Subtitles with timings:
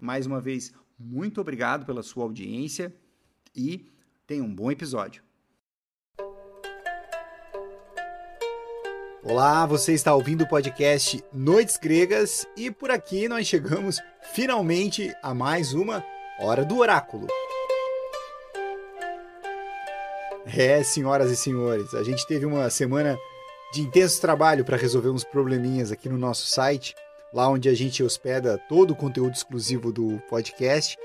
[0.00, 2.94] Mais uma vez, muito obrigado pela sua audiência
[3.54, 3.90] e
[4.26, 5.22] tenha um bom episódio.
[9.22, 14.00] Olá, você está ouvindo o podcast Noites Gregas e por aqui nós chegamos
[14.32, 16.04] finalmente a mais uma
[16.38, 17.26] Hora do Oráculo.
[20.46, 23.18] É, senhoras e senhores, a gente teve uma semana
[23.72, 26.94] de intenso trabalho para resolver uns probleminhas aqui no nosso site,
[27.32, 30.96] lá onde a gente hospeda todo o conteúdo exclusivo do podcast.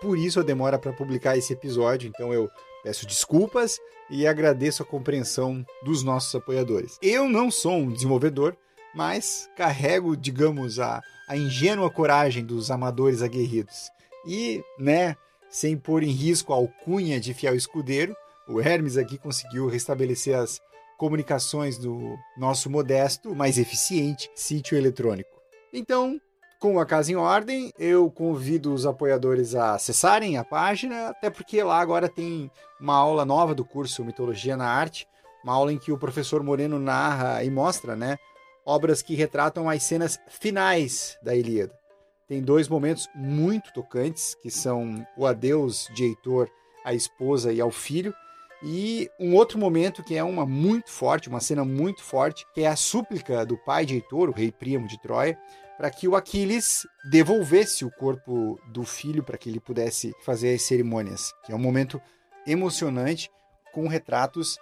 [0.00, 2.48] Por isso a demora para publicar esse episódio, então eu
[2.82, 6.98] Peço desculpas e agradeço a compreensão dos nossos apoiadores.
[7.02, 8.56] Eu não sou um desenvolvedor,
[8.94, 13.90] mas carrego, digamos, a, a ingênua coragem dos amadores aguerridos.
[14.26, 15.16] E, né,
[15.48, 18.16] sem pôr em risco a alcunha de fiel escudeiro,
[18.48, 20.58] o Hermes aqui conseguiu restabelecer as
[20.98, 25.39] comunicações do nosso modesto, mas eficiente sítio eletrônico.
[25.72, 26.20] Então,
[26.58, 31.62] com a casa em ordem, eu convido os apoiadores a acessarem a página, até porque
[31.62, 32.50] lá agora tem
[32.80, 35.06] uma aula nova do curso Mitologia na Arte,
[35.42, 38.18] uma aula em que o professor Moreno narra e mostra, né,
[38.66, 41.74] obras que retratam as cenas finais da Ilíada.
[42.28, 46.48] Tem dois momentos muito tocantes, que são o adeus de Heitor
[46.84, 48.14] à esposa e ao filho,
[48.62, 52.66] e um outro momento que é uma muito forte, uma cena muito forte, que é
[52.66, 55.38] a súplica do pai de Heitor, o rei Príamo de Troia,
[55.78, 60.62] para que o Aquiles devolvesse o corpo do filho para que ele pudesse fazer as
[60.62, 62.00] cerimônias, que é um momento
[62.46, 63.30] emocionante
[63.72, 64.58] com retratos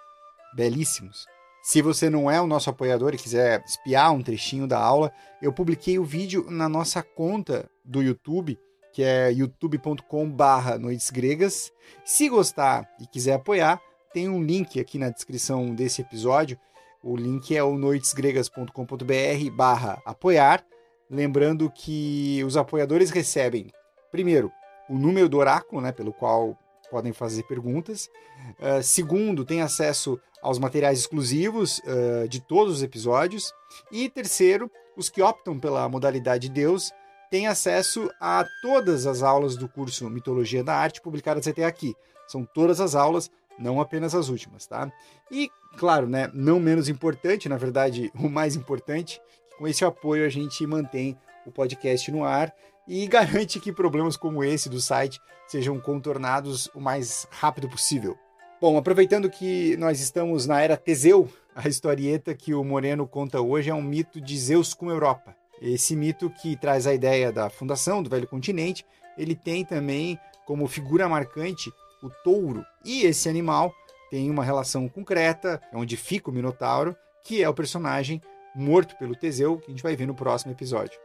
[0.54, 1.26] belíssimos.
[1.60, 5.52] Se você não é o nosso apoiador e quiser espiar um trechinho da aula, eu
[5.52, 8.56] publiquei o vídeo na nossa conta do YouTube,
[8.92, 11.72] que é youtube.com/barra Noites Gregas.
[12.04, 13.80] Se gostar e quiser apoiar,
[14.12, 16.58] tem um link aqui na descrição desse episódio.
[17.02, 20.64] O link é o noitesgregas.com.br/barra apoiar.
[21.10, 23.72] Lembrando que os apoiadores recebem,
[24.10, 24.52] primeiro,
[24.88, 26.58] o número do oráculo, né, pelo qual
[26.90, 28.08] podem fazer perguntas.
[28.58, 33.52] Uh, segundo, tem acesso aos materiais exclusivos uh, de todos os episódios.
[33.90, 36.90] E terceiro, os que optam pela modalidade Deus
[37.30, 41.94] têm acesso a todas as aulas do curso Mitologia da Arte publicadas até aqui.
[42.26, 44.90] São todas as aulas, não apenas as últimas, tá?
[45.30, 49.20] E, claro, né, não menos importante, na verdade, o mais importante,
[49.58, 52.54] com esse apoio, a gente mantém o podcast no ar
[52.86, 58.16] e garante que problemas como esse do site sejam contornados o mais rápido possível.
[58.60, 63.70] Bom, aproveitando que nós estamos na era Teseu, a historieta que o Moreno conta hoje
[63.70, 65.34] é um mito de Zeus com Europa.
[65.60, 68.84] Esse mito que traz a ideia da fundação do velho continente,
[69.16, 71.72] ele tem também como figura marcante
[72.02, 72.64] o touro.
[72.84, 73.74] E esse animal
[74.10, 78.20] tem uma relação concreta, é onde fica o Minotauro, que é o personagem
[78.54, 80.98] morto pelo Teseu, que a gente vai ver no próximo episódio.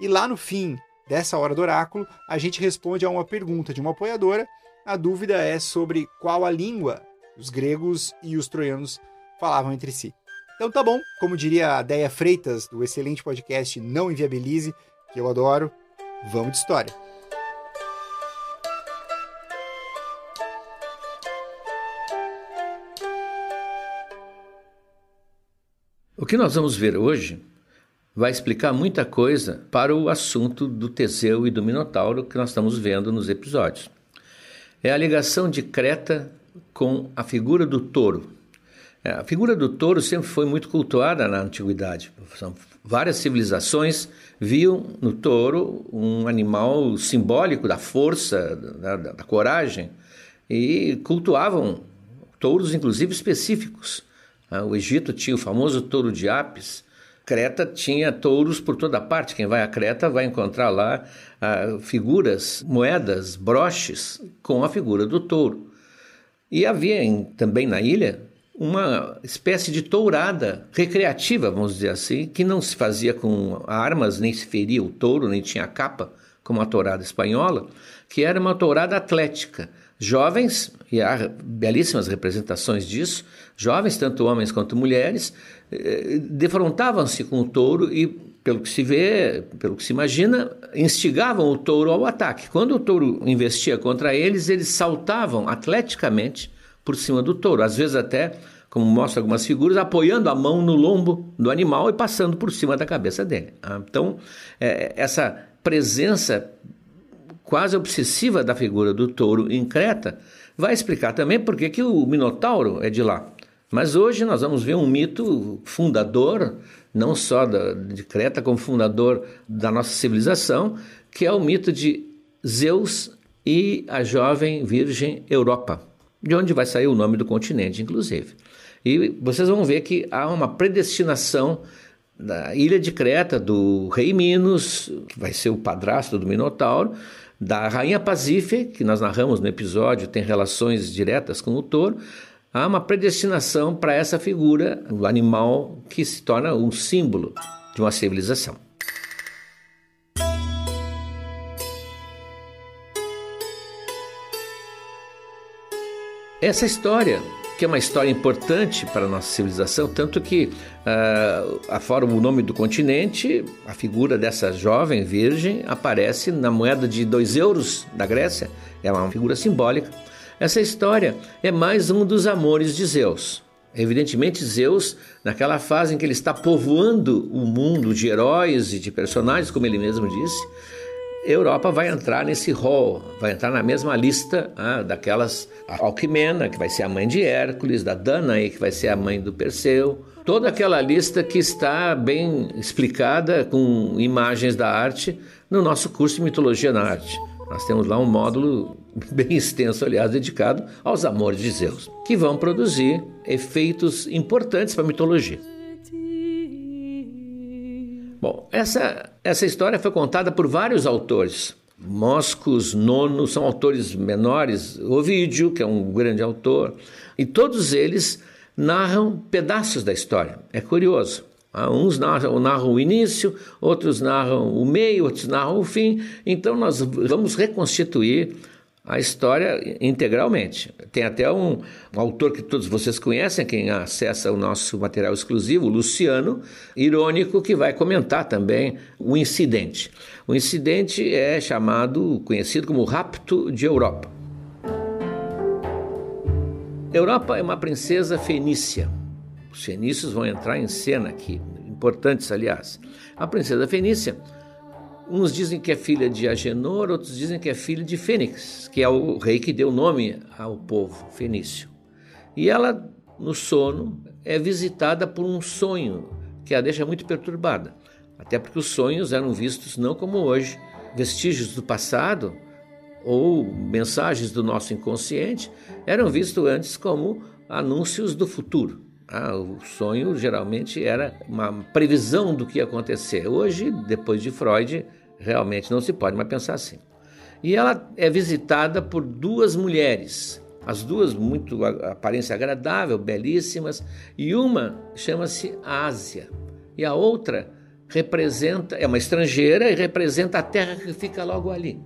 [0.00, 0.76] E lá no fim
[1.08, 4.46] dessa hora do oráculo, a gente responde a uma pergunta de uma apoiadora.
[4.86, 7.02] A dúvida é sobre qual a língua
[7.36, 9.00] os gregos e os troianos
[9.40, 10.14] falavam entre si.
[10.54, 14.72] Então tá bom, como diria a Deia Freitas, do excelente podcast Não Inviabilize,
[15.12, 15.70] que eu adoro,
[16.30, 17.03] vamos de história.
[26.24, 27.38] O que nós vamos ver hoje
[28.16, 32.78] vai explicar muita coisa para o assunto do Teseu e do Minotauro que nós estamos
[32.78, 33.90] vendo nos episódios.
[34.82, 36.32] É a ligação de Creta
[36.72, 38.30] com a figura do touro.
[39.04, 42.10] É, a figura do touro sempre foi muito cultuada na antiguidade.
[42.38, 44.08] São várias civilizações
[44.40, 49.90] viam no touro um animal simbólico da força, da, da, da coragem,
[50.48, 51.80] e cultuavam
[52.40, 54.02] touros, inclusive específicos.
[54.50, 56.84] Ah, o Egito tinha o famoso touro de Apis.
[57.24, 59.34] Creta tinha touros por toda parte.
[59.34, 61.04] Quem vai a Creta vai encontrar lá
[61.40, 65.70] ah, figuras, moedas, broches com a figura do touro.
[66.50, 68.20] E havia em, também na ilha
[68.54, 74.32] uma espécie de tourada recreativa, vamos dizer assim, que não se fazia com armas, nem
[74.32, 76.12] se feria o touro, nem tinha capa,
[76.44, 77.66] como a tourada espanhola,
[78.08, 79.68] que era uma tourada atlética
[79.98, 83.24] Jovens, e há belíssimas representações disso,
[83.56, 85.32] jovens, tanto homens quanto mulheres,
[85.70, 88.06] eh, defrontavam-se com o touro e,
[88.42, 92.50] pelo que se vê, pelo que se imagina, instigavam o touro ao ataque.
[92.50, 96.52] Quando o touro investia contra eles, eles saltavam atleticamente
[96.84, 98.32] por cima do touro, às vezes até,
[98.68, 102.76] como mostra algumas figuras, apoiando a mão no lombo do animal e passando por cima
[102.76, 103.54] da cabeça dele.
[103.62, 104.18] Ah, então,
[104.60, 106.50] é, essa presença
[107.44, 110.18] quase obsessiva da figura do touro em Creta,
[110.56, 113.32] vai explicar também por que o Minotauro é de lá.
[113.70, 116.56] Mas hoje nós vamos ver um mito fundador,
[116.92, 120.76] não só da, de Creta, como fundador da nossa civilização,
[121.10, 122.06] que é o mito de
[122.46, 123.10] Zeus
[123.44, 125.82] e a jovem virgem Europa,
[126.22, 128.34] de onde vai sair o nome do continente, inclusive.
[128.84, 131.62] E vocês vão ver que há uma predestinação
[132.18, 136.92] da ilha de Creta, do rei Minos, que vai ser o padrasto do Minotauro,
[137.44, 141.98] da rainha Pasífae, que nós narramos no episódio, tem relações diretas com o touro,
[142.52, 147.34] há uma predestinação para essa figura, o animal que se torna um símbolo
[147.74, 148.56] de uma civilização.
[156.40, 157.20] Essa história
[157.64, 160.50] que é uma história importante para a nossa civilização, tanto que,
[160.84, 167.06] uh, afora o nome do continente, a figura dessa jovem virgem aparece na moeda de
[167.06, 168.50] 2 euros da Grécia,
[168.82, 169.90] é uma figura simbólica.
[170.38, 173.42] Essa história é mais um dos amores de Zeus.
[173.74, 174.94] Evidentemente, Zeus,
[175.24, 179.64] naquela fase em que ele está povoando o mundo de heróis e de personagens, como
[179.64, 180.48] ele mesmo disse,
[181.26, 186.68] Europa vai entrar nesse rol, vai entrar na mesma lista ah, daquelas Alquimena, que vai
[186.68, 190.04] ser a mãe de Hércules, da Danae, que vai ser a mãe do Perseu.
[190.24, 195.18] Toda aquela lista que está bem explicada com imagens da arte
[195.50, 197.18] no nosso curso de Mitologia na Arte.
[197.48, 198.76] Nós temos lá um módulo
[199.10, 204.86] bem extenso, aliás, dedicado aos amores de Zeus, que vão produzir efeitos importantes para a
[204.86, 205.53] mitologia.
[208.24, 211.54] Bom, essa, essa história foi contada por vários autores.
[211.76, 216.72] Moscos, Nono, são autores menores, Ovídio, que é um grande autor,
[217.18, 218.22] e todos eles
[218.56, 220.38] narram pedaços da história.
[220.54, 221.22] É curioso.
[221.52, 226.02] Ah, uns narram, narram o início, outros narram o meio, outros narram o fim.
[226.24, 228.36] Então, nós vamos reconstituir
[228.86, 230.72] a história integralmente.
[230.92, 231.58] Tem até um,
[231.96, 236.42] um, autor que todos vocês conhecem, quem acessa o nosso material exclusivo, Luciano,
[236.76, 239.90] irônico, que vai comentar também o incidente.
[240.26, 244.10] O incidente é chamado, conhecido como Rapto de Europa.
[246.92, 248.90] Europa é uma princesa fenícia.
[249.50, 252.78] Os fenícios vão entrar em cena aqui, importantes, aliás.
[253.16, 254.16] A princesa fenícia
[255.08, 258.82] Uns dizem que é filha de Agenor, outros dizem que é filha de Fênix, que
[258.82, 261.68] é o rei que deu nome ao povo fenício.
[262.34, 266.08] E ela, no sono, é visitada por um sonho
[266.44, 267.76] que a deixa muito perturbada.
[268.18, 270.58] Até porque os sonhos eram vistos não como hoje,
[270.96, 272.34] vestígios do passado
[273.04, 275.50] ou mensagens do nosso inconsciente,
[275.86, 278.80] eram vistos antes como anúncios do futuro.
[279.16, 283.28] Ah, o sonho geralmente era uma previsão do que ia acontecer.
[283.28, 284.84] Hoje, depois de Freud,
[285.20, 286.80] realmente não se pode mais pensar assim.
[287.40, 293.84] E ela é visitada por duas mulheres, as duas muito aparência agradável, belíssimas,
[294.18, 296.28] e uma chama-se Ásia,
[296.76, 297.52] e a outra
[297.86, 301.80] representa é uma estrangeira e representa a terra que fica logo ali.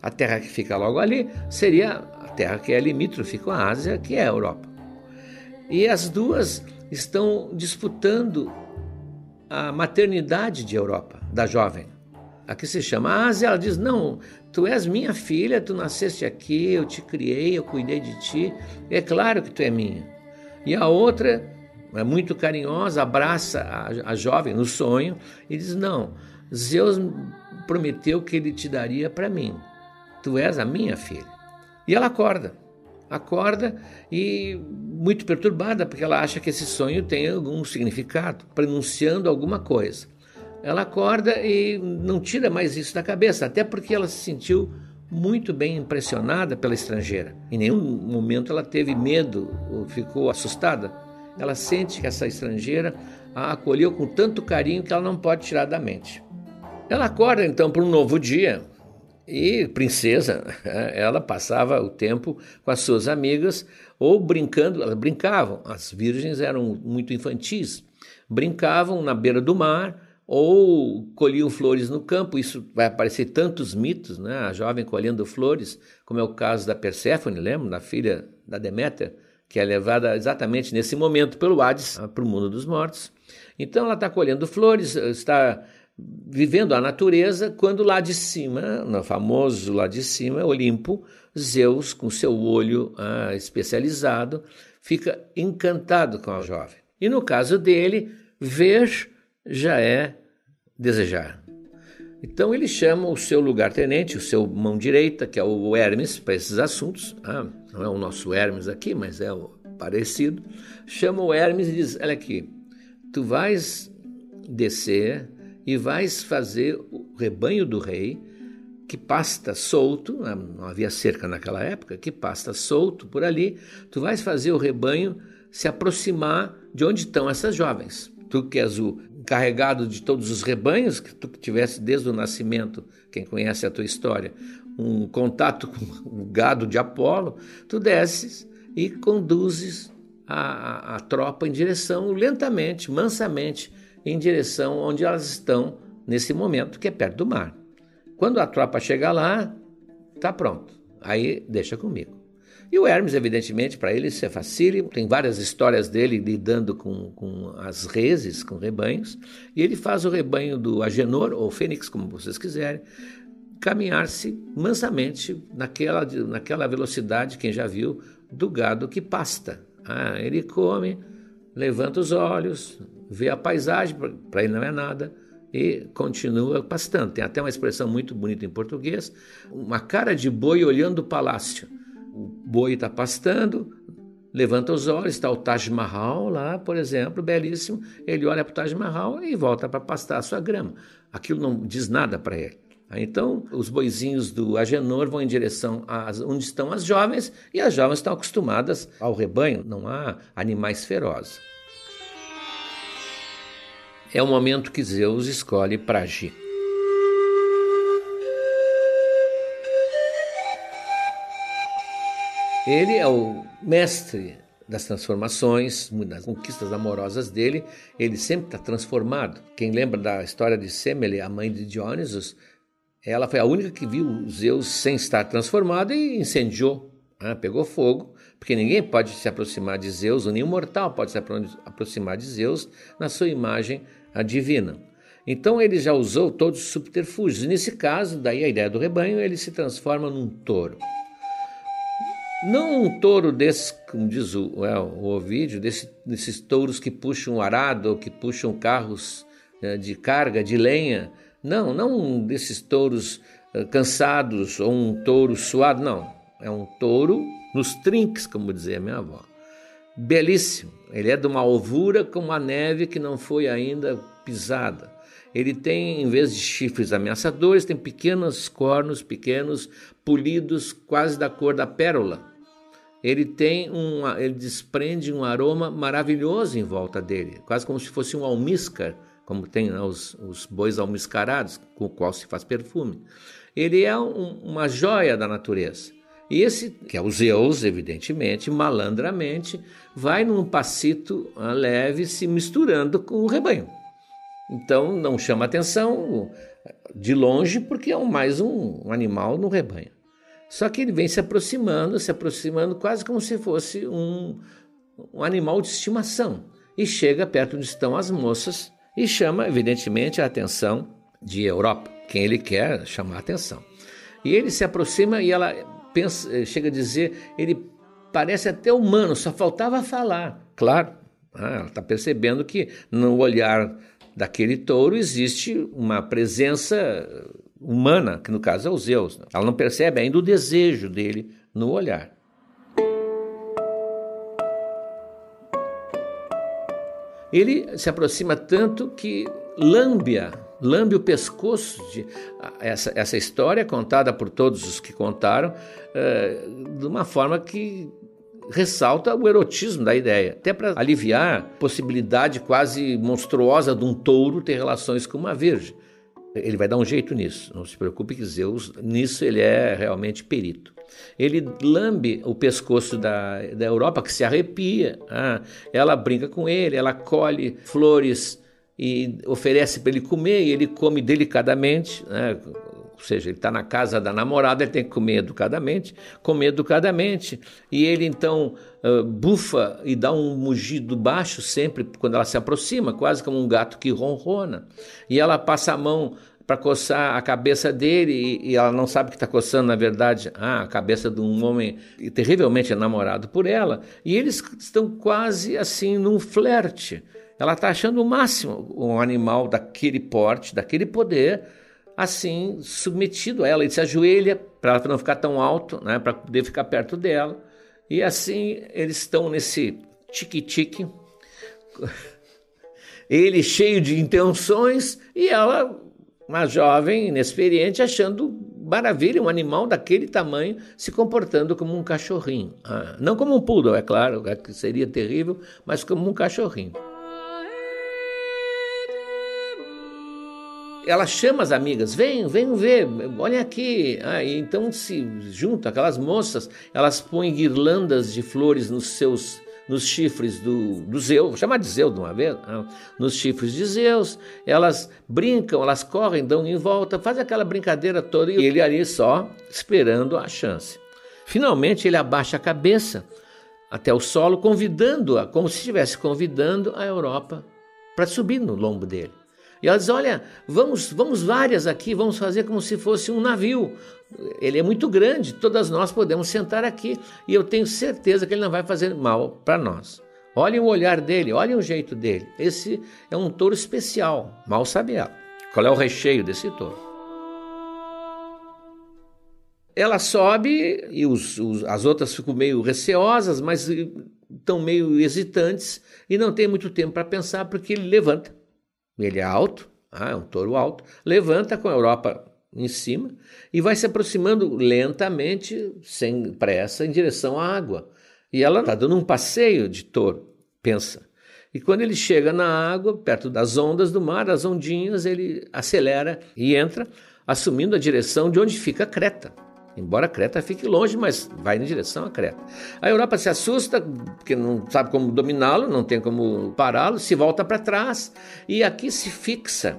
[0.00, 3.98] A terra que fica logo ali seria a terra que é limítrofe com a Ásia,
[3.98, 4.73] que é a Europa.
[5.68, 8.52] E as duas estão disputando
[9.48, 11.86] a maternidade de Europa, da jovem.
[12.46, 14.18] Aqui se chama a Ásia, ela diz: Não,
[14.52, 18.52] tu és minha filha, tu nasceste aqui, eu te criei, eu cuidei de ti,
[18.90, 20.06] é claro que tu é minha.
[20.66, 21.42] E a outra
[21.94, 25.16] é muito carinhosa, abraça a, a jovem no sonho
[25.48, 26.12] e diz: Não,
[26.54, 27.00] Zeus
[27.66, 29.56] prometeu que ele te daria para mim,
[30.22, 31.32] tu és a minha filha.
[31.88, 32.54] E ela acorda,
[33.14, 33.76] acorda
[34.10, 40.14] e muito perturbada, porque ela acha que esse sonho tem algum significado, pronunciando alguma coisa
[40.64, 44.72] ela acorda e não tira mais isso da cabeça, até porque ela se sentiu
[45.10, 47.36] muito bem impressionada pela estrangeira.
[47.52, 50.90] Em nenhum momento ela teve medo ou ficou assustada.
[51.38, 52.94] Ela sente que essa estrangeira
[53.34, 56.24] a acolheu com tanto carinho que ela não pode tirar da mente.
[56.88, 58.62] Ela acorda então para um novo dia
[59.26, 63.66] e, princesa, ela passava o tempo com as suas amigas
[63.98, 65.62] ou brincando, elas brincavam.
[65.64, 67.84] As virgens eram muito infantis,
[68.28, 72.38] brincavam na beira do mar ou colhiam flores no campo.
[72.38, 74.38] Isso vai aparecer tantos mitos, né?
[74.38, 79.14] A jovem colhendo flores, como é o caso da Perséfone, lembra, da filha da Deméter,
[79.48, 83.12] que é levada exatamente nesse momento pelo Hades ah, para o mundo dos mortos.
[83.58, 85.62] Então ela está colhendo flores, está
[85.96, 91.04] vivendo a natureza, quando lá de cima, no famoso lá de cima, Olimpo,
[91.38, 94.42] Zeus, com seu olho ah, especializado,
[94.80, 96.76] fica encantado com a jovem.
[97.00, 98.10] E no caso dele,
[98.40, 99.10] ver
[99.46, 100.16] já é
[100.78, 101.42] desejar.
[102.22, 106.34] Então ele chama o seu lugar-tenente, o seu mão direita, que é o Hermes, para
[106.34, 107.14] esses assuntos.
[107.22, 110.42] Ah, não é o nosso Hermes aqui, mas é o parecido.
[110.86, 112.48] Chama o Hermes e diz: Olha aqui,
[113.12, 113.92] tu vais
[114.48, 115.28] descer
[115.66, 118.20] e vais fazer o rebanho do rei,
[118.86, 123.58] que pasta solto, ah, não havia cerca naquela época, que pasta solto por ali,
[123.90, 125.16] tu vais fazer o rebanho
[125.50, 128.12] se aproximar de onde estão essas jovens.
[128.28, 132.84] Tu que és o encarregado de todos os rebanhos que tu tivesse desde o nascimento,
[133.10, 134.34] quem conhece a tua história,
[134.78, 139.92] um contato com o gado de Apolo, tu desces e conduzes
[140.26, 143.72] a, a, a tropa em direção lentamente, mansamente,
[144.04, 147.56] em direção onde elas estão nesse momento, que é perto do mar.
[148.16, 149.54] Quando a tropa chegar lá,
[150.20, 150.74] tá pronto.
[151.00, 152.24] Aí deixa comigo.
[152.70, 154.88] E o Hermes, evidentemente, para ele isso é facílimo.
[154.88, 159.18] Tem várias histórias dele lidando com, com as reses, com rebanhos.
[159.54, 162.80] E ele faz o rebanho do Agenor, ou Fênix, como vocês quiserem,
[163.60, 169.60] caminhar-se mansamente naquela, naquela velocidade, quem já viu, do gado que pasta.
[169.84, 170.98] Ah, ele come,
[171.54, 172.80] levanta os olhos,
[173.10, 173.96] vê a paisagem,
[174.30, 175.12] para ele não é nada,
[175.52, 177.12] e continua pastando.
[177.12, 179.12] Tem até uma expressão muito bonita em português:
[179.50, 181.68] uma cara de boi olhando o palácio
[182.14, 183.76] o boi está pastando,
[184.32, 187.82] levanta os olhos, está o Taj Mahal lá, por exemplo, belíssimo.
[188.06, 190.74] Ele olha para o Taj Mahal e volta para pastar a sua grama.
[191.12, 192.58] Aquilo não diz nada para ele.
[192.92, 197.74] Então, os boizinhos do Agenor vão em direção a onde estão as jovens, e as
[197.74, 201.40] jovens estão acostumadas ao rebanho, não há animais ferozes.
[204.12, 206.32] É o momento que Zeus escolhe para agir.
[212.66, 214.38] Ele é o mestre
[214.68, 217.64] das transformações, das conquistas amorosas dele,
[217.98, 219.42] ele sempre está transformado.
[219.56, 222.34] Quem lembra da história de Semele, a mãe de Dionysus,
[223.06, 227.34] ela foi a única que viu Zeus sem estar transformado e incendiou, né?
[227.34, 232.16] pegou fogo, porque ninguém pode se aproximar de Zeus, ou nenhum mortal pode se aproximar
[232.16, 232.68] de Zeus
[232.98, 233.82] na sua imagem
[234.24, 234.78] divina.
[235.26, 237.46] Então ele já usou todos os subterfúgios.
[237.46, 240.78] nesse caso, daí a ideia do rebanho, ele se transforma num touro.
[242.46, 247.40] Não um touro desses, como diz o, é, o Ovídio, desse, desses touros que puxam
[247.40, 249.26] arado ou que puxam carros
[249.62, 251.10] é, de carga, de lenha.
[251.44, 253.20] Não, não um desses touros
[253.52, 256.10] é, cansados ou um touro suado, não.
[256.40, 257.22] É um touro
[257.54, 259.22] nos trinques, como dizia minha avó.
[259.96, 260.72] Belíssimo.
[260.90, 264.90] Ele é de uma alvura como a neve que não foi ainda pisada.
[265.34, 269.68] Ele tem, em vez de chifres ameaçadores, tem pequenos cornos, pequenos,
[270.04, 272.34] polidos, quase da cor da pérola
[273.04, 278.16] ele tem um, ele desprende um aroma maravilhoso em volta dele, quase como se fosse
[278.16, 283.02] um almíscar, como tem né, os, os bois almiscarados, com o qual se faz perfume.
[283.56, 285.92] Ele é um, uma joia da natureza.
[286.30, 289.60] E esse, que é o Zeus, evidentemente, malandramente,
[289.94, 293.68] vai num passito ah, leve se misturando com o rebanho.
[294.50, 296.30] Então não chama atenção
[296.94, 299.90] de longe, porque é mais um, um animal no rebanho.
[300.48, 304.40] Só que ele vem se aproximando, se aproximando quase como se fosse um,
[305.12, 306.44] um animal de estimação.
[306.76, 310.88] e chega perto onde estão as moças e chama, evidentemente, a atenção
[311.20, 313.62] de Europa, quem ele quer chamar a atenção.
[314.24, 315.52] E ele se aproxima e ela
[315.92, 317.56] pensa, eh, chega a dizer, ele
[318.12, 320.46] parece até humano, só faltava falar.
[320.56, 320.92] Claro,
[321.34, 323.76] ah, ela está percebendo que no olhar
[324.16, 327.28] daquele touro existe uma presença
[327.60, 329.18] humana, que no caso é o Zeus.
[329.32, 332.13] Ela não percebe ainda o desejo dele no olhar.
[337.34, 339.26] Ele se aproxima tanto que
[339.58, 340.30] lambe-a,
[340.62, 342.06] lambe o pescoço de
[342.60, 347.90] essa, essa história contada por todos os que contaram, uh, de uma forma que
[348.52, 354.40] ressalta o erotismo da ideia, até para aliviar a possibilidade quase monstruosa de um touro
[354.40, 355.74] ter relações com uma virgem.
[356.36, 360.22] Ele vai dar um jeito nisso, não se preocupe que Zeus, nisso ele é realmente
[360.22, 360.73] perito.
[361.18, 364.98] Ele lambe o pescoço da, da Europa, que se arrepia.
[365.08, 365.40] Ah,
[365.72, 368.42] ela brinca com ele, ela colhe flores
[368.78, 372.36] e oferece para ele comer, e ele come delicadamente, né?
[372.94, 377.38] ou seja, ele está na casa da namorada, ele tem que comer educadamente, comer educadamente,
[377.70, 382.92] e ele então uh, bufa e dá um mugido baixo sempre quando ela se aproxima,
[382.92, 384.66] quase como um gato que ronrona,
[385.08, 389.10] e ela passa a mão para coçar a cabeça dele e, e ela não sabe
[389.10, 391.78] que está coçando, na verdade, ah, a cabeça de um homem
[392.14, 397.02] terrivelmente enamorado por ela, e eles estão quase assim num flerte.
[397.38, 401.42] Ela está achando o máximo um animal daquele porte, daquele poder,
[401.96, 403.64] assim, submetido a ela.
[403.64, 407.42] Ele se ajoelha para ela não ficar tão alto, né, para poder ficar perto dela.
[407.88, 409.78] E assim eles estão nesse
[410.10, 410.86] tique-tique.
[413.10, 415.78] Ele cheio de intenções e ela,
[416.28, 422.54] uma jovem inexperiente, achando maravilha um animal daquele tamanho se comportando como um cachorrinho.
[422.64, 426.72] Ah, não como um poodle, é claro, que seria terrível, mas como um cachorrinho.
[430.86, 432.86] ela chama as amigas, venham, venham ver,
[433.18, 433.98] olhem aqui.
[434.02, 440.38] Ah, então se juntam aquelas moças, elas põem guirlandas de flores nos seus nos chifres
[440.40, 442.36] do, do Zeus, vou chamar de Zeus de uma vez,
[442.98, 448.30] nos chifres de Zeus, elas brincam, elas correm, dão em volta, fazem aquela brincadeira toda
[448.30, 450.78] e ele ali só esperando a chance.
[451.24, 453.06] Finalmente ele abaixa a cabeça
[453.70, 457.44] até o solo, convidando-a, como se estivesse convidando a Europa
[457.96, 459.12] para subir no lombo dele.
[459.64, 463.72] E ela diz: Olha, vamos, vamos várias aqui, vamos fazer como se fosse um navio.
[464.38, 468.42] Ele é muito grande, todas nós podemos sentar aqui e eu tenho certeza que ele
[468.42, 470.02] não vai fazer mal para nós.
[470.36, 472.28] Olhem o olhar dele, olhem o jeito dele.
[472.38, 472.78] Esse
[473.10, 475.10] é um touro especial, mal sabe ela.
[475.54, 476.78] Qual é o recheio desse touro?
[479.74, 486.18] Ela sobe e os, os, as outras ficam meio receosas, mas estão meio hesitantes e
[486.18, 488.43] não tem muito tempo para pensar porque ele levanta
[488.98, 493.10] ele é alto, ah, é um touro alto, levanta com a Europa em cima
[493.52, 497.88] e vai se aproximando lentamente, sem pressa, em direção à água.
[498.32, 500.28] E ela está dando um passeio de touro,
[500.62, 501.02] pensa.
[501.52, 506.18] E quando ele chega na água, perto das ondas do mar, as ondinhas, ele acelera
[506.36, 506.86] e entra,
[507.24, 509.32] assumindo a direção de onde fica Creta.
[509.76, 512.38] Embora Creta fique longe, mas vai em direção a Creta.
[512.80, 517.44] A Europa se assusta, porque não sabe como dominá-lo, não tem como pará-lo, se volta
[517.44, 518.12] para trás
[518.48, 519.76] e aqui se fixa.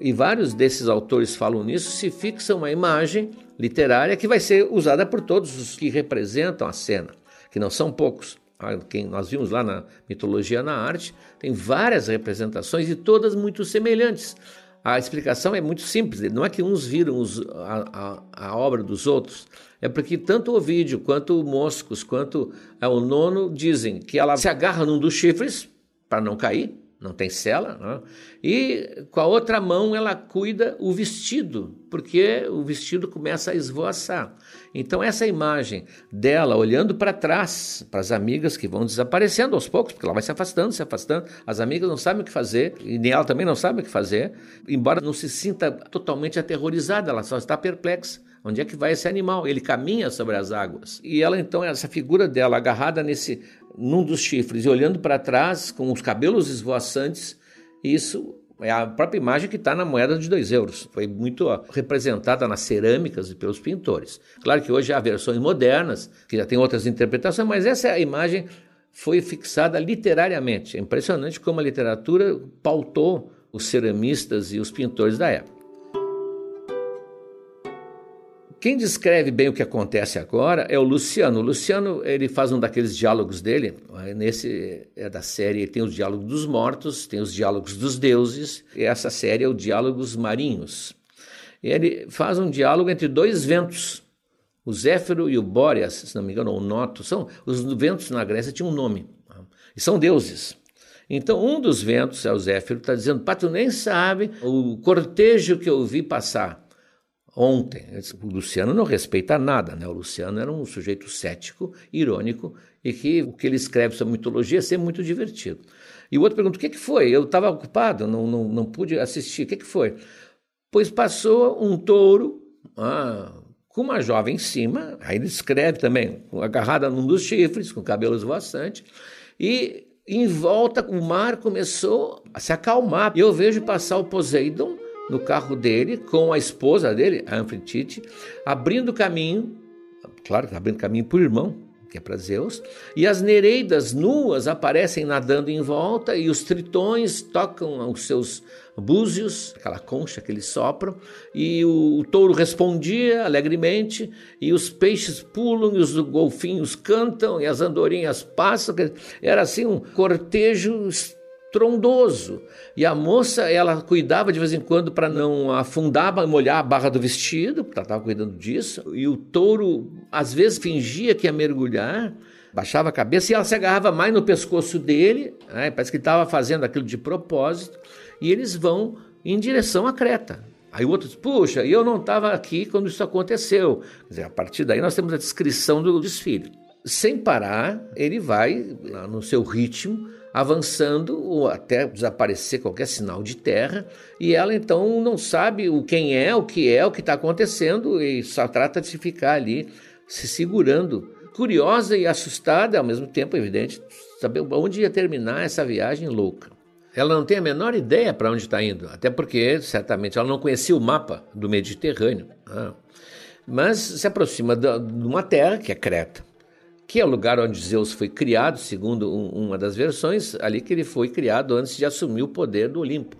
[0.00, 5.06] E vários desses autores falam nisso, se fixa uma imagem literária que vai ser usada
[5.06, 7.10] por todos os que representam a cena,
[7.50, 8.36] que não são poucos.
[8.58, 13.64] Ah, quem nós vimos lá na mitologia na arte, tem várias representações e todas muito
[13.64, 14.36] semelhantes.
[14.84, 18.82] A explicação é muito simples, não é que uns viram os, a, a, a, obra
[18.82, 19.46] dos outros,
[19.80, 24.36] é porque tanto o Ovídio, quanto o Moscos, quanto é, o Nono dizem que ela
[24.36, 25.68] se agarra num dos chifres
[26.08, 28.00] para não cair, não tem cela, né?
[28.42, 34.36] e com a outra mão ela cuida o vestido, porque o vestido começa a esvoaçar.
[34.74, 39.92] Então, essa imagem dela olhando para trás, para as amigas que vão desaparecendo aos poucos,
[39.92, 42.98] porque ela vai se afastando, se afastando, as amigas não sabem o que fazer, e
[42.98, 44.32] nem ela também não sabe o que fazer,
[44.66, 48.20] embora não se sinta totalmente aterrorizada, ela só está perplexa.
[48.44, 49.46] Onde é que vai esse animal?
[49.46, 51.00] Ele caminha sobre as águas.
[51.04, 53.40] E ela então, essa figura dela agarrada nesse
[53.78, 57.38] num dos chifres e olhando para trás com os cabelos esvoaçantes,
[57.82, 60.88] isso é a própria imagem que está na moeda de 2 euros.
[60.92, 64.20] Foi muito representada nas cerâmicas e pelos pintores.
[64.42, 68.46] Claro que hoje há versões modernas, que já tem outras interpretações, mas essa é imagem
[68.92, 70.76] foi fixada literariamente.
[70.76, 75.61] É impressionante como a literatura pautou os ceramistas e os pintores da época.
[78.62, 81.40] Quem descreve bem o que acontece agora é o Luciano.
[81.40, 83.74] O Luciano ele faz um daqueles diálogos dele.
[84.14, 88.64] Nesse é da série tem os diálogos dos mortos, tem os diálogos dos deuses.
[88.76, 90.94] E essa série é o Diálogos Marinhos.
[91.60, 94.00] E ele faz um diálogo entre dois ventos,
[94.64, 97.02] o Zéfiro e o Bóreas, se não me engano, ou o Noto.
[97.02, 99.10] São os ventos na Grécia tinham um nome
[99.76, 100.56] e são deuses.
[101.10, 105.58] Então um dos ventos é o Zéfiro está dizendo: "Pá, tu nem sabe o cortejo
[105.58, 106.61] que eu vi passar."
[107.34, 107.86] Ontem.
[108.22, 109.86] O Luciano não respeita nada, né?
[109.86, 114.58] O Luciano era um sujeito cético, irônico, e que o que ele escreve sobre mitologia
[114.58, 115.60] é sempre muito divertido.
[116.10, 117.10] E o outro pergunta: o que, que foi?
[117.10, 119.44] Eu estava ocupado, não, não, não pude assistir.
[119.44, 119.96] O que, que foi?
[120.70, 122.42] Pois passou um touro
[122.76, 123.32] ah,
[123.68, 128.22] com uma jovem em cima, aí ele escreve também, agarrada num dos chifres, com cabelos
[128.22, 128.84] voaçantes,
[129.38, 133.12] e em volta o mar começou a se acalmar.
[133.16, 134.81] Eu vejo passar o Poseidon
[135.12, 138.02] no carro dele com a esposa dele, a Anfritite,
[138.44, 139.56] abrindo caminho,
[140.24, 141.54] claro que abrindo caminho para o irmão,
[141.90, 142.62] que é para Zeus,
[142.96, 148.42] e as nereidas nuas aparecem nadando em volta e os tritões tocam os seus
[148.74, 150.96] búzios, aquela concha que eles sopram,
[151.34, 157.44] e o, o touro respondia alegremente, e os peixes pulam, e os golfinhos cantam, e
[157.44, 158.74] as andorinhas passam,
[159.20, 160.88] era assim um cortejo
[161.52, 162.42] trondoso.
[162.76, 166.88] E a moça, ela cuidava de vez em quando para não afundar, molhar a barra
[166.88, 168.94] do vestido, porque ela estava cuidando disso.
[168.94, 172.14] E o touro, às vezes, fingia que ia mergulhar,
[172.52, 175.70] baixava a cabeça e ela se agarrava mais no pescoço dele, né?
[175.70, 177.78] parece que estava fazendo aquilo de propósito,
[178.20, 180.44] e eles vão em direção à Creta.
[180.70, 183.82] Aí o outro diz, puxa, eu não estava aqui quando isso aconteceu.
[184.04, 186.50] Quer dizer, a partir daí nós temos a descrição do desfile.
[186.84, 188.74] Sem parar, ele vai
[189.08, 193.86] no seu ritmo, avançando ou até desaparecer qualquer sinal de terra,
[194.18, 198.00] e ela então não sabe o quem é, o que é, o que está acontecendo,
[198.00, 199.68] e só trata de ficar ali
[200.06, 203.82] se segurando, curiosa e assustada, ao mesmo tempo, evidente,
[204.20, 206.50] saber onde ia terminar essa viagem louca.
[206.94, 210.38] Ela não tem a menor ideia para onde está indo, até porque certamente ela não
[210.38, 212.28] conhecia o mapa do Mediterrâneo.
[212.46, 212.74] Ah.
[213.46, 216.22] Mas se aproxima de uma terra que é Creta
[216.92, 220.74] que é o lugar onde Zeus foi criado, segundo um, uma das versões, ali que
[220.74, 223.16] ele foi criado antes de assumir o poder do Olimpo.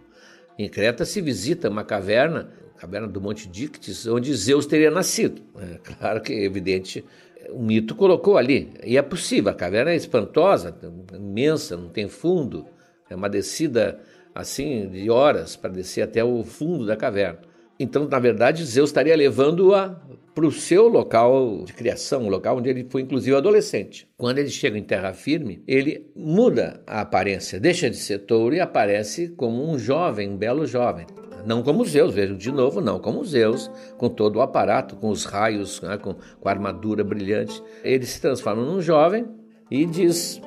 [0.58, 5.40] Em Creta se visita uma caverna, a caverna do Monte Dictis, onde Zeus teria nascido.
[5.58, 7.02] É claro que é evidente,
[7.48, 8.74] o mito colocou ali.
[8.84, 10.76] E é possível, a caverna é espantosa,
[11.14, 12.66] imensa, não tem fundo,
[13.08, 13.98] é uma descida
[14.34, 17.40] assim de horas para descer até o fundo da caverna.
[17.82, 20.00] Então, na verdade, Zeus estaria levando-a
[20.32, 24.08] para o seu local de criação, o local onde ele foi, inclusive, adolescente.
[24.16, 28.60] Quando ele chega em terra firme, ele muda a aparência, deixa de ser touro e
[28.60, 31.06] aparece como um jovem, um belo jovem.
[31.44, 33.68] Não como Zeus, vejam de novo, não como Zeus,
[33.98, 37.60] com todo o aparato, com os raios, né, com, com a armadura brilhante.
[37.82, 39.26] Ele se transforma num jovem
[39.68, 40.40] e diz: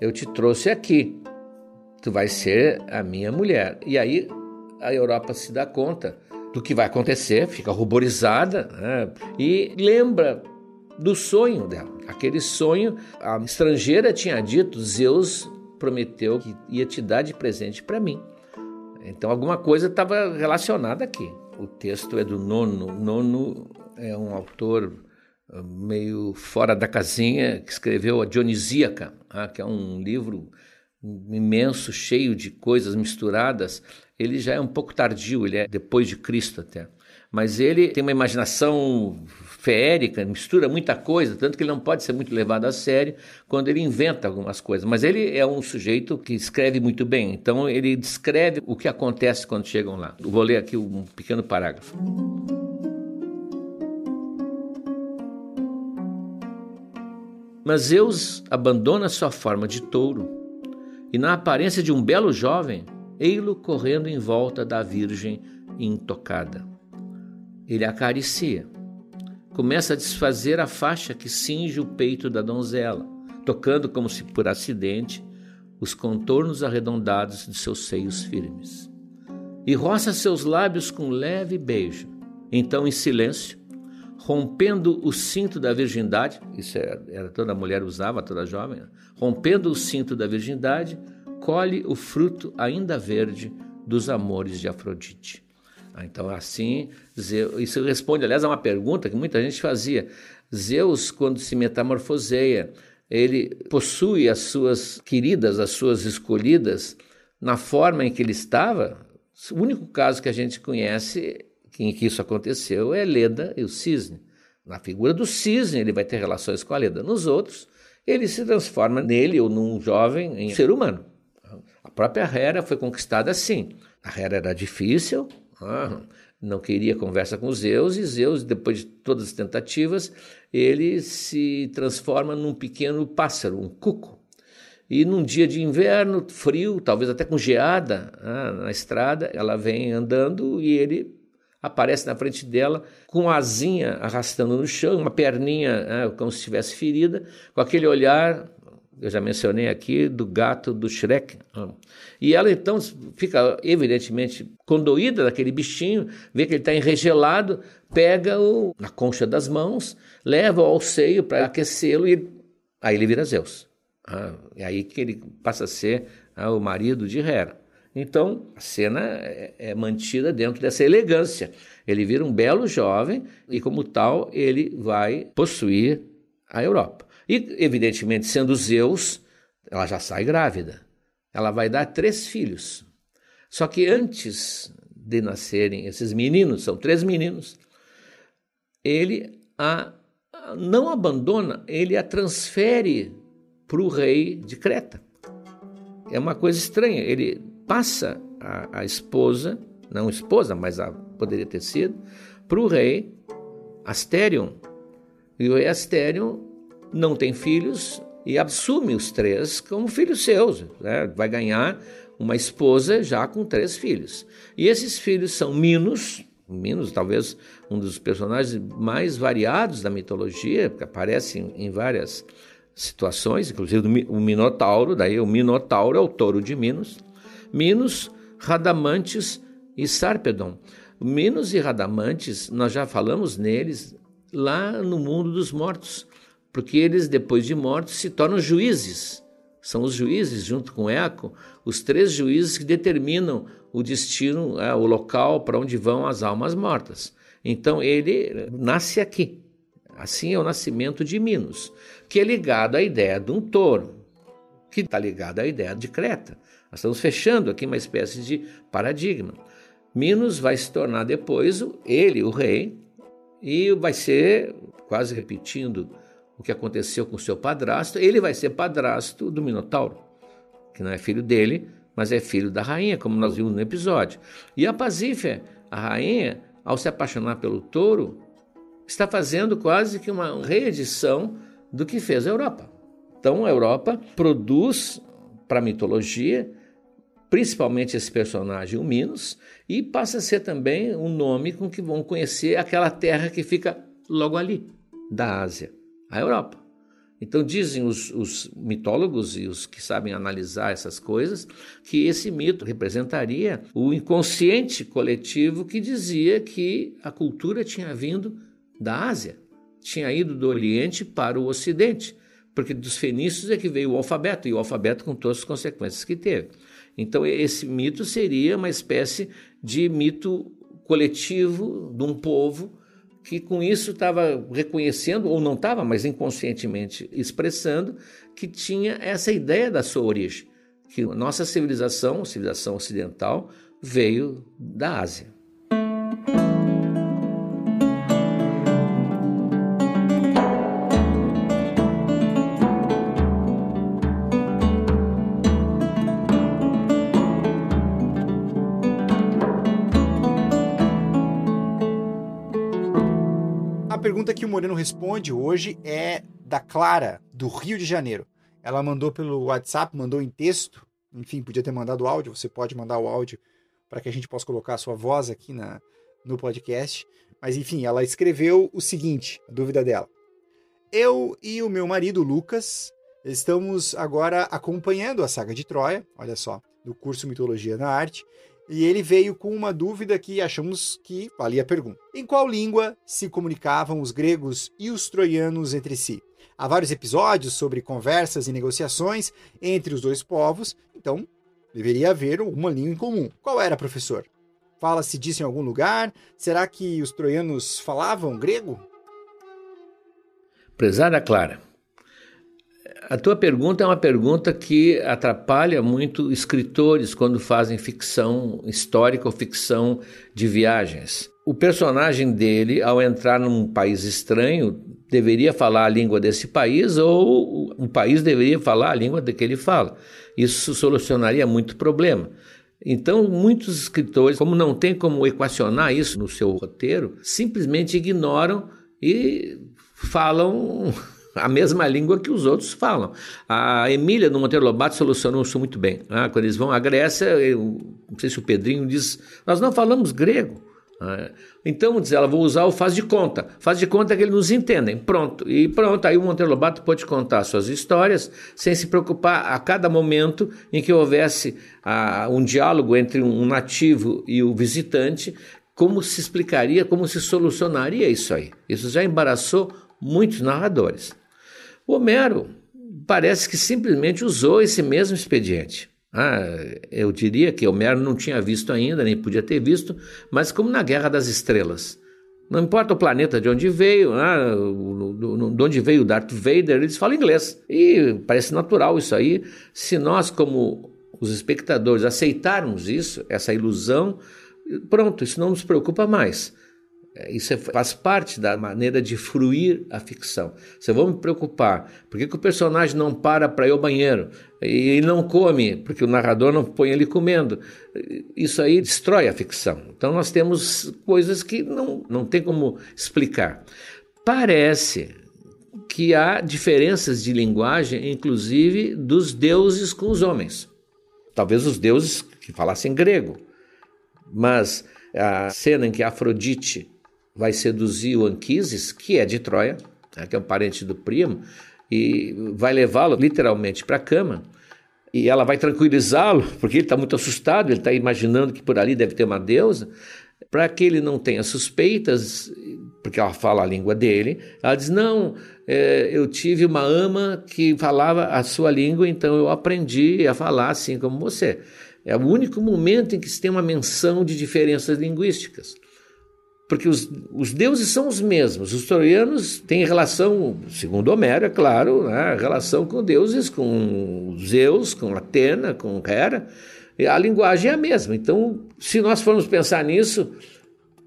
[0.00, 1.16] Eu te trouxe aqui,
[2.02, 3.78] tu vais ser a minha mulher.
[3.86, 4.26] E aí
[4.80, 6.18] a Europa se dá conta
[6.52, 9.12] do que vai acontecer, fica ruborizada né?
[9.38, 10.42] e lembra
[10.98, 11.90] do sonho dela.
[12.06, 18.00] Aquele sonho, a estrangeira tinha dito: Zeus prometeu que ia te dar de presente para
[18.00, 18.20] mim.
[19.02, 21.32] Então alguma coisa estava relacionada aqui.
[21.58, 22.86] O texto é do Nono.
[22.92, 24.92] Nono é um autor
[25.48, 30.50] ah, meio fora da casinha que escreveu a Dionisíaca, ah, que é um livro
[31.02, 33.82] imenso, cheio de coisas misturadas
[34.20, 36.86] ele já é um pouco tardio, ele é depois de Cristo até.
[37.32, 42.12] Mas ele tem uma imaginação feérica, mistura muita coisa, tanto que ele não pode ser
[42.12, 43.14] muito levado a sério
[43.48, 44.86] quando ele inventa algumas coisas.
[44.86, 49.46] Mas ele é um sujeito que escreve muito bem, então ele descreve o que acontece
[49.46, 50.14] quando chegam lá.
[50.22, 51.96] Eu vou ler aqui um pequeno parágrafo.
[57.64, 60.39] Mas Zeus abandona sua forma de touro
[61.12, 62.84] e, na aparência de um belo jovem,
[63.18, 65.42] ei-lo correndo em volta da Virgem
[65.78, 66.66] intocada.
[67.66, 68.66] Ele acaricia.
[69.54, 73.06] Começa a desfazer a faixa que cinge o peito da donzela,
[73.44, 75.24] tocando como se por acidente
[75.80, 78.90] os contornos arredondados de seus seios firmes.
[79.66, 82.08] E roça seus lábios com leve beijo.
[82.50, 83.59] Então, em silêncio,
[84.20, 88.82] rompendo o cinto da virgindade, isso era, era toda mulher usava, toda jovem,
[89.16, 90.98] rompendo o cinto da virgindade,
[91.40, 93.50] colhe o fruto ainda verde
[93.86, 95.42] dos amores de Afrodite.
[95.94, 96.90] Ah, então, assim,
[97.58, 100.08] isso responde, aliás, a uma pergunta que muita gente fazia.
[100.54, 102.72] Zeus, quando se metamorfoseia,
[103.08, 106.96] ele possui as suas queridas, as suas escolhidas,
[107.40, 108.98] na forma em que ele estava?
[109.50, 113.68] O único caso que a gente conhece em que isso aconteceu é Leda e o
[113.68, 114.20] cisne.
[114.64, 117.02] Na figura do cisne, ele vai ter relações com a Leda.
[117.02, 117.68] Nos outros,
[118.06, 121.04] ele se transforma nele ou num jovem em ser humano.
[121.82, 123.70] A própria Hera foi conquistada assim.
[124.02, 125.28] A Hera era difícil,
[125.60, 126.00] ah,
[126.40, 130.12] não queria conversa com Zeus, e Zeus, depois de todas as tentativas,
[130.52, 134.18] ele se transforma num pequeno pássaro, um cuco.
[134.88, 139.92] E num dia de inverno, frio, talvez até com geada ah, na estrada, ela vem
[139.92, 141.19] andando e ele
[141.62, 146.38] aparece na frente dela com a asinha arrastando no chão, uma perninha ah, como se
[146.38, 148.48] estivesse ferida, com aquele olhar
[149.00, 151.38] eu já mencionei aqui, do gato do Shrek.
[152.20, 152.78] E ela então
[153.16, 157.60] fica evidentemente condoída daquele bichinho, vê que ele está enregelado,
[157.94, 162.28] pega-o na concha das mãos, leva-o ao seio para aquecê-lo e
[162.80, 163.66] aí ele vira Zeus.
[164.06, 167.58] Ah, é aí que ele passa a ser ah, o marido de Hera.
[167.94, 171.50] Então, a cena é, é, mantida dentro dessa elegância.
[171.86, 176.00] Ele vira um belo jovem e, como tal, ele vai possuir
[176.48, 177.06] a Europa.
[177.28, 179.20] E, evidentemente, sendo Zeus,
[179.68, 180.80] ela já sai grávida.
[181.34, 182.84] Ela vai dar três filhos.
[183.48, 187.58] Só que antes de nascerem esses meninos, são três meninos,
[188.84, 189.92] ele a
[190.56, 193.12] não abandona, ele a transfere
[193.66, 195.02] para o rei de Creta.
[196.10, 197.00] É uma coisa estranha.
[197.00, 199.56] Ele passa a, a esposa,
[199.88, 201.94] não esposa, mas a, poderia ter sido,
[202.48, 203.14] para o rei
[203.84, 204.54] Asterion.
[205.38, 206.40] E o rei Asterion
[206.92, 210.64] não tem filhos e assume os três como filhos seus.
[210.80, 211.06] Né?
[211.14, 211.80] Vai ganhar
[212.18, 214.26] uma esposa já com três filhos.
[214.58, 217.36] E esses filhos são Minos, Minos, talvez
[217.70, 222.26] um dos personagens mais variados da mitologia, que aparece em várias
[222.74, 226.98] situações, inclusive o Minotauro, daí o Minotauro é o touro de Minos.
[227.52, 229.40] Minos, Radamantes
[229.76, 230.58] e Sarpedon.
[231.00, 233.94] Minos e Radamantes, nós já falamos neles
[234.32, 236.06] lá no mundo dos mortos
[236.52, 239.22] porque eles, depois de mortos, se tornam juízes.
[239.62, 241.32] São os juízes, junto com Eco,
[241.64, 246.54] os três juízes que determinam o destino, é, o local para onde vão as almas
[246.54, 247.14] mortas.
[247.44, 249.40] Então ele nasce aqui.
[249.96, 251.72] Assim é o nascimento de Minos,
[252.08, 253.96] que é ligado à ideia de um touro,
[254.70, 256.38] que está ligado à ideia de Creta.
[256.70, 259.34] Nós estamos fechando aqui uma espécie de paradigma.
[259.94, 262.78] Minos vai se tornar depois ele, o rei,
[263.42, 264.54] e vai ser,
[264.86, 265.88] quase repetindo
[266.38, 269.98] o que aconteceu com seu padrasto, ele vai ser padrasto do Minotauro,
[270.72, 274.20] que não é filho dele, mas é filho da rainha, como nós vimos no episódio.
[274.56, 278.22] E a Pasífia, a rainha, ao se apaixonar pelo touro,
[278.86, 281.36] está fazendo quase que uma reedição
[281.72, 282.70] do que fez a Europa.
[283.18, 285.00] Então a Europa produz
[285.48, 286.50] para a mitologia,
[287.30, 289.38] principalmente esse personagem, o Minos,
[289.68, 293.78] e passa a ser também um nome com que vão conhecer aquela terra que fica
[294.08, 294.66] logo ali,
[295.10, 295.72] da Ásia
[296.10, 296.58] a Europa.
[297.20, 301.46] Então, dizem os, os, mitólogos e os que sabem analisar essas coisas
[301.84, 308.38] que esse mito representaria o inconsciente coletivo que dizia que a cultura tinha vindo
[308.80, 309.36] da Ásia,
[309.82, 312.16] tinha ido do Oriente para o Ocidente,
[312.54, 316.04] porque dos fenícios é que veio o alfabeto, e o alfabeto com todas as consequências
[316.04, 316.48] que teve.
[316.96, 319.28] Então, esse mito seria uma espécie
[319.62, 320.52] de mito
[320.84, 322.78] coletivo de um povo
[323.22, 327.96] que com isso estava reconhecendo, ou não estava, mas inconscientemente expressando,
[328.34, 330.48] que tinha essa ideia da sua origem,
[330.88, 333.50] que nossa civilização, civilização ocidental,
[333.80, 335.32] veio da Ásia.
[354.70, 358.26] Pergunta que o Moreno responde hoje é da Clara, do Rio de Janeiro.
[358.62, 360.86] Ela mandou pelo WhatsApp, mandou em texto.
[361.12, 362.34] Enfim, podia ter mandado áudio.
[362.34, 363.38] Você pode mandar o áudio
[363.88, 365.80] para que a gente possa colocar a sua voz aqui na,
[366.24, 367.06] no podcast.
[367.40, 370.08] Mas enfim, ela escreveu o seguinte: a dúvida dela.
[370.92, 372.92] Eu e o meu marido Lucas
[373.24, 378.24] estamos agora acompanhando a saga de Troia, olha só, do curso Mitologia na Arte,
[378.70, 381.98] e ele veio com uma dúvida que achamos que valia a pergunta.
[382.14, 386.22] Em qual língua se comunicavam os gregos e os troianos entre si?
[386.56, 391.26] Há vários episódios sobre conversas e negociações entre os dois povos, então
[391.74, 393.28] deveria haver uma língua em comum.
[393.42, 394.24] Qual era, professor?
[394.78, 396.12] Fala-se disso em algum lugar?
[396.36, 398.80] Será que os troianos falavam grego?
[400.76, 401.60] Prezada Clara,
[403.10, 409.32] A tua pergunta é uma pergunta que atrapalha muito escritores quando fazem ficção histórica ou
[409.32, 409.98] ficção
[410.32, 411.28] de viagens.
[411.44, 417.74] O personagem dele, ao entrar num país estranho, deveria falar a língua desse país ou
[417.76, 419.96] um país deveria falar a língua de que ele fala.
[420.38, 422.30] Isso solucionaria muito problema.
[422.86, 428.70] Então, muitos escritores, como não tem como equacionar isso no seu roteiro, simplesmente ignoram
[429.02, 429.58] e
[429.96, 430.94] falam
[431.34, 433.12] a mesma língua que os outros falam.
[433.48, 436.02] A Emília, no Monteiro Lobato, solucionou isso muito bem.
[436.08, 437.78] Ah, quando eles vão à Grécia, eu,
[438.10, 440.62] não sei se o Pedrinho diz, nós não falamos grego.
[441.00, 441.30] Ah,
[441.64, 443.46] então, diz ela, vou usar o faz de conta.
[443.58, 444.98] Faz de conta que eles nos entendem.
[444.98, 445.48] Pronto.
[445.48, 449.88] E pronto, aí o Monteiro Lobato pode contar suas histórias sem se preocupar a cada
[449.88, 455.34] momento em que houvesse ah, um diálogo entre um nativo e o visitante,
[455.74, 458.50] como se explicaria, como se solucionaria isso aí.
[458.68, 461.18] Isso já embaraçou muitos narradores.
[461.92, 462.48] Homero
[463.06, 465.90] parece que simplesmente usou esse mesmo expediente.
[466.12, 466.44] Ah,
[466.90, 469.96] eu diria que Homero não tinha visto ainda, nem podia ter visto,
[470.30, 471.98] mas como na Guerra das Estrelas.
[472.50, 474.54] Não importa o planeta de onde veio, ah,
[475.54, 477.62] de onde veio o Darth Vader, eles falam inglês.
[477.68, 479.44] E parece natural isso aí.
[479.72, 484.18] Se nós, como os espectadores, aceitarmos isso, essa ilusão,
[484.88, 486.52] pronto, isso não nos preocupa mais.
[487.28, 490.54] Isso é, faz parte da maneira de fruir a ficção.
[490.78, 493.78] Se eu vou me preocupar, por que, que o personagem não para para ir ao
[493.78, 494.30] banheiro?
[494.62, 497.60] E não come, porque o narrador não põe ele comendo.
[498.36, 499.82] Isso aí destrói a ficção.
[499.96, 503.64] Então nós temos coisas que não, não tem como explicar.
[504.24, 505.14] Parece
[505.88, 510.68] que há diferenças de linguagem, inclusive dos deuses com os homens.
[511.34, 513.38] Talvez os deuses que falassem grego.
[514.32, 516.89] Mas a cena em que Afrodite
[517.40, 519.78] vai seduzir o Anquises, que é de Troia,
[520.14, 521.40] né, que é um parente do primo,
[521.90, 524.42] e vai levá-lo literalmente para a cama.
[525.12, 528.94] E ela vai tranquilizá-lo, porque ele está muito assustado, ele está imaginando que por ali
[528.94, 529.88] deve ter uma deusa,
[530.50, 532.52] para que ele não tenha suspeitas,
[533.02, 534.38] porque ela fala a língua dele.
[534.62, 535.34] Ela diz: Não,
[535.66, 540.68] é, eu tive uma ama que falava a sua língua, então eu aprendi a falar
[540.68, 541.60] assim como você.
[542.04, 545.74] É o único momento em que se tem uma menção de diferenças linguísticas
[546.70, 548.72] porque os, os deuses são os mesmos.
[548.72, 555.12] Os troianos têm relação, segundo Homero, é claro, né, relação com deuses, com Zeus, com
[555.16, 556.46] Atena, com Hera.
[557.08, 558.14] A linguagem é a mesma.
[558.14, 560.30] Então, se nós formos pensar nisso,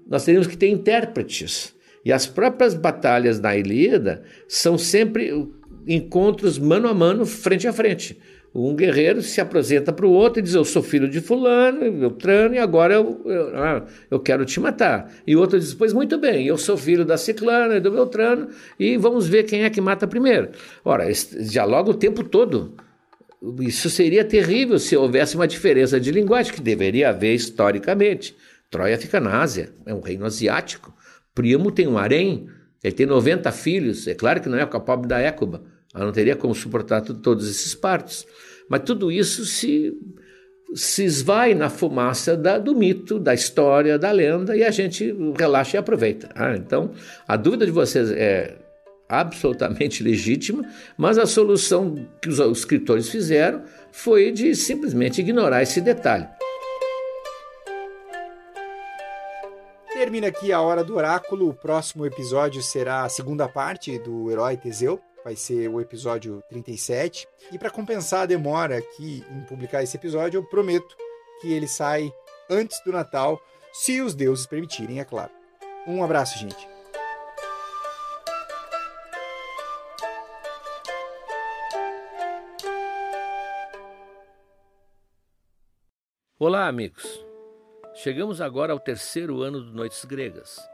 [0.06, 1.74] nós teríamos que ter intérpretes.
[2.04, 5.48] E as próprias batalhas da Ilíada são sempre
[5.88, 8.18] encontros mano a mano, frente a frente.
[8.54, 12.54] Um guerreiro se apresenta para o outro e diz: Eu sou filho de Fulano, Beltrano,
[12.54, 15.12] e agora eu, eu, ah, eu quero te matar.
[15.26, 18.48] E o outro diz: Pois muito bem, eu sou filho da Ciclana e do Beltrano,
[18.78, 20.50] e vamos ver quem é que mata primeiro.
[20.84, 21.04] Ora,
[21.40, 22.76] dialoga o tempo todo.
[23.60, 28.36] Isso seria terrível se houvesse uma diferença de linguagem, que deveria haver historicamente.
[28.70, 30.94] Troia fica na Ásia, é um reino asiático.
[31.34, 32.48] Primo tem um harém,
[32.82, 35.73] ele tem 90 filhos, é claro que não é o pobre da Écuba.
[35.94, 38.26] Ela não teria como suportar todos esses partos.
[38.68, 39.92] Mas tudo isso se,
[40.74, 45.76] se esvai na fumaça da, do mito, da história, da lenda, e a gente relaxa
[45.76, 46.28] e aproveita.
[46.34, 46.90] Ah, então,
[47.28, 48.56] a dúvida de vocês é
[49.08, 50.64] absolutamente legítima,
[50.96, 56.26] mas a solução que os escritores fizeram foi de simplesmente ignorar esse detalhe.
[59.92, 61.50] Termina aqui a Hora do Oráculo.
[61.50, 67.26] O próximo episódio será a segunda parte do Herói Teseu vai ser o episódio 37.
[67.50, 70.94] E para compensar a demora aqui em publicar esse episódio, eu prometo
[71.40, 72.12] que ele sai
[72.50, 73.40] antes do Natal,
[73.72, 75.32] se os deuses permitirem, é claro.
[75.86, 76.68] Um abraço, gente.
[86.38, 87.24] Olá, amigos.
[87.94, 90.73] Chegamos agora ao terceiro ano do Noites Gregas.